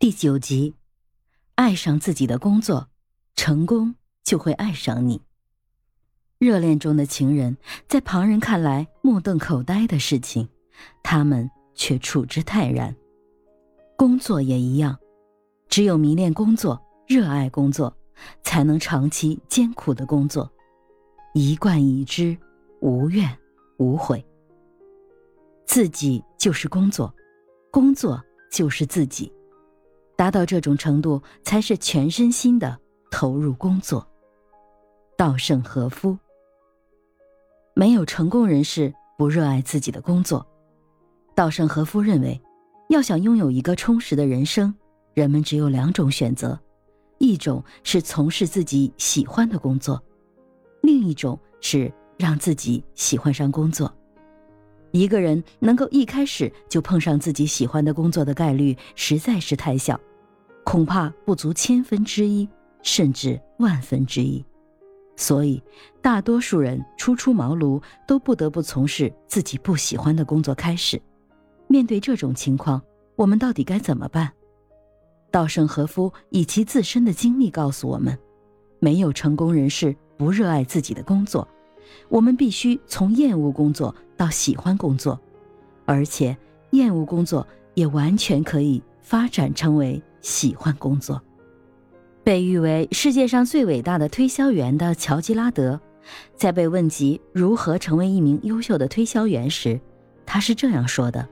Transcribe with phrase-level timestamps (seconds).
[0.00, 0.74] 第九集，
[1.56, 2.88] 爱上自己的工作，
[3.36, 5.20] 成功就会爱上你。
[6.38, 10.48] 热恋中的情人，在旁人看来目瞪口呆的事情，
[11.02, 12.96] 他们却处之泰然。
[13.94, 14.98] 工作也一样，
[15.68, 17.94] 只有迷恋工作、热爱工作，
[18.42, 20.50] 才能长期艰苦的工作，
[21.34, 22.34] 一贯以之，
[22.80, 23.28] 无怨
[23.76, 24.24] 无悔。
[25.66, 27.14] 自己就是工作，
[27.70, 28.18] 工作
[28.50, 29.30] 就是自己。
[30.20, 32.78] 达到这种程度，才是全身心的
[33.10, 34.06] 投入工作。
[35.16, 36.14] 稻盛和夫。
[37.74, 40.46] 没有成功人士不热爱自己的工作。
[41.34, 42.38] 稻盛和夫认为，
[42.90, 44.74] 要想拥有一个充实的人生，
[45.14, 46.60] 人们只有两种选择：
[47.16, 49.98] 一种是从事自己喜欢的工作，
[50.82, 53.90] 另一种是让自己喜欢上工作。
[54.90, 59.98] 一个人能够一开始就碰上自己喜欢的工作的概率实在是太小。
[60.70, 62.48] 恐怕不足千分之一，
[62.80, 64.44] 甚至万分之一，
[65.16, 65.60] 所以
[66.00, 70.54] 大多数人初出茅庐都不得不从事自己不喜欢的工作。
[70.54, 71.02] 开始，
[71.66, 72.80] 面对这种情况，
[73.16, 74.30] 我们到底该怎么办？
[75.32, 78.16] 稻盛和夫以其自身的经历告诉我们：
[78.78, 81.48] 没有成功人士不热爱自己的工作。
[82.08, 85.20] 我们必须从厌恶工作到喜欢工作，
[85.84, 86.38] 而且
[86.70, 90.00] 厌恶工作也完全可以发展成为。
[90.20, 91.20] 喜欢工作，
[92.22, 95.80] 被誉为世界上最伟大的推销员的乔吉拉德，
[96.36, 99.80] 在被问及如何成为一名优秀的推销员时，
[100.26, 101.28] 他是这样说的：“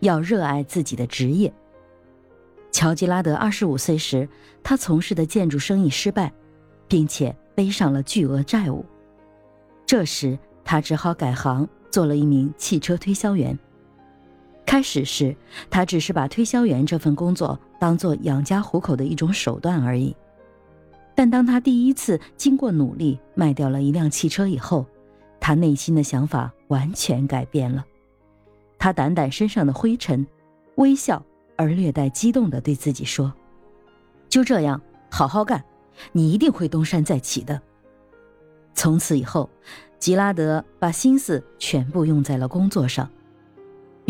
[0.00, 1.52] 要热爱自己的职业。”
[2.70, 4.28] 乔吉拉德二十五岁时，
[4.62, 6.32] 他从事的建筑生意失败，
[6.86, 8.84] 并且背上了巨额债务，
[9.84, 13.58] 这时他只好改行做了一名汽车推销员。
[14.70, 15.34] 开始时，
[15.68, 20.14] 他只是把推销员这份工作当做养家糊口的一种手段而已。
[21.12, 24.86] 但当他第一次经过努力卖掉了一辆汽车以后，
[25.40, 27.84] 他内心的想法完全改变了。
[28.78, 30.24] 他掸掸身上的灰尘，
[30.76, 31.20] 微笑
[31.56, 33.34] 而略带激动地对自己说
[34.30, 34.80] ：“就这样，
[35.10, 35.64] 好好干，
[36.12, 37.60] 你一定会东山再起的。”
[38.72, 39.50] 从此以后，
[39.98, 43.10] 吉拉德把心思全部用在了工作上。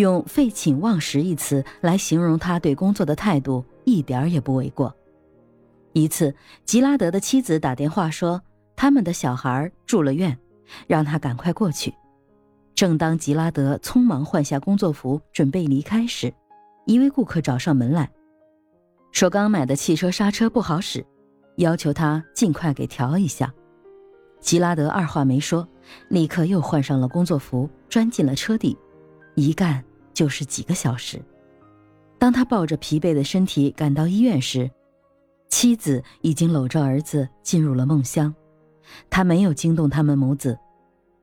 [0.01, 4.95] 用“废寝忘食”一词来形容他对工作的态度，一点也不为过。
[5.93, 6.35] 一次，
[6.65, 8.43] 吉拉德的妻子打电话说，
[8.77, 10.37] 他们的小孩住了院，
[10.87, 11.95] 让他赶快过去。
[12.75, 16.33] 正当吉拉德匆忙换下工作服准备离开时，
[16.87, 18.11] 一位顾客找上门来
[19.13, 21.05] 说，刚买的汽车刹车不好使，
[21.57, 23.53] 要求他尽快给调一下。
[24.41, 25.69] 吉拉德二话没说，
[26.09, 28.79] 立刻又换上了工作服，钻进了车底，
[29.35, 29.85] 一干。
[30.21, 31.19] 就是几个小时。
[32.19, 34.71] 当他抱着疲惫的身体赶到医院时，
[35.49, 38.35] 妻子已经搂着儿子进入了梦乡。
[39.09, 40.59] 他没有惊动他们母子，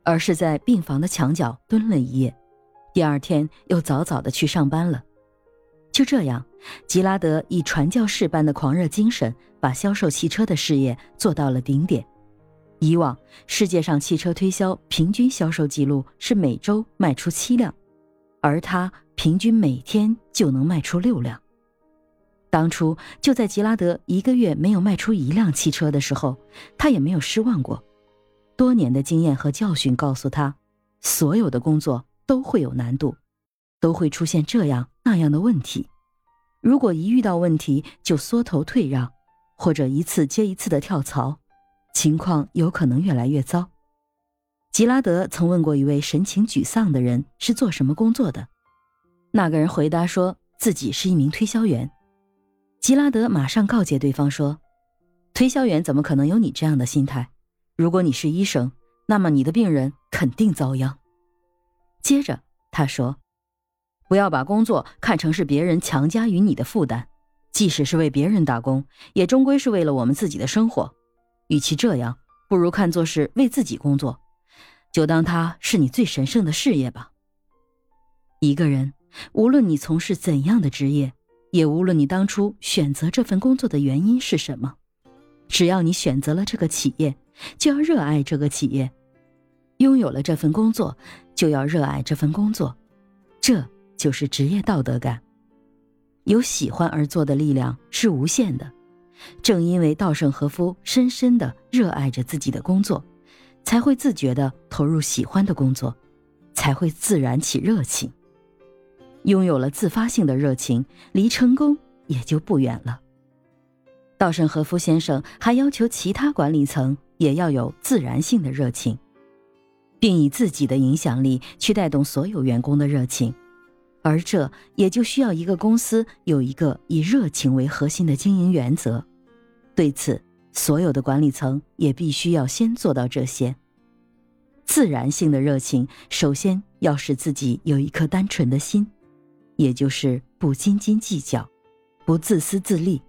[0.03, 2.35] 而是在病房的墙角蹲了一夜。
[2.91, 5.03] 第二天又早早的去上班了。
[5.91, 6.44] 就这样，
[6.88, 12.03] 吉拉德以传教士般的狂热精神，把销售汽车的事业做到了顶点。
[12.79, 13.16] 以往
[13.46, 17.72] 世界上汽车推销平均销售记录是每周卖出七辆。
[18.41, 21.39] 而他平均每天就能卖出六辆。
[22.49, 26.37] 当初就在吉拉德一个月没有卖出一辆汽车的时候，
[26.77, 27.83] 他也没有失望过。
[28.55, 30.55] 多年的经验和教训告诉他，
[31.01, 33.15] 所有的工作都会有难度，
[33.79, 35.87] 都会出现这样那样的问题。
[36.61, 39.11] 如果一遇到问题就缩头退让，
[39.57, 41.37] 或者一次接一次的跳槽，
[41.93, 43.69] 情况有可能越来越糟。
[44.72, 48.47] 吉拉德曾问过一位神情沮丧的人是做什么工作的，
[49.31, 51.89] 那个人回答说自己是一名推销员。
[52.79, 54.59] 吉拉德马上告诫对方说
[55.33, 57.29] ：“推销员怎么可能有你这样的心态？
[57.75, 58.72] 如果你是医生，
[59.07, 60.99] 那么你的病人肯定遭殃。”
[62.03, 63.17] 接着他说
[64.07, 67.07] ：“不要把工作看成是别人强加于你的负担，
[67.51, 70.93] 即使是为别人打工，也终归是为了我们自己的生活。
[71.47, 72.16] 与其这样，
[72.47, 74.19] 不如看作是为自己工作。”
[74.97, 77.11] 就当它是你最神圣的事业吧。
[78.40, 78.96] 一个人，
[79.32, 81.14] 无论你从事怎样的职业，
[81.52, 84.73] 也无论你当初选择这份工作的原因是什么，
[85.47, 87.16] 只要你选择了这个企业，
[87.59, 88.90] 就要热爱这个企业；
[89.78, 90.97] 拥有了这份工作，
[91.35, 92.76] 就要热爱这份工作。
[93.40, 93.64] 这
[93.97, 95.22] 就是职业道德感。
[96.23, 98.67] 有喜欢而做的力量是无限的。
[99.43, 103.05] 正因为稻盛和夫深深的热爱着自己的工作。
[103.67, 105.93] 才会自觉地投入喜欢的工作，
[106.53, 108.09] 才会自然起热情。
[109.23, 113.02] 拥有了自发性的热情，离成功也就不远了。
[114.17, 118.97] 稻盛和夫先生还要求其他管理层也要有自然性的热情，
[119.99, 123.35] 并以自己的影响力去带动所有员工的热情，
[124.02, 129.03] 而这也就需要一个公司有一个以热情为核心的经营原则。
[129.75, 130.22] 对此，
[130.57, 133.55] 所有的管理层也必须要先做到这些。
[134.65, 138.85] 自然性的热情，首先要使自己有一颗单纯的心，
[139.55, 141.47] 也就是不斤斤计较，
[142.05, 143.01] 不自私自利。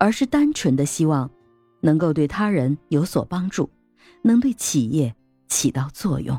[0.00, 1.28] 而是单纯的希望，
[1.80, 3.68] 能够对他人有所帮助，
[4.22, 5.12] 能对企业
[5.48, 6.38] 起到作用。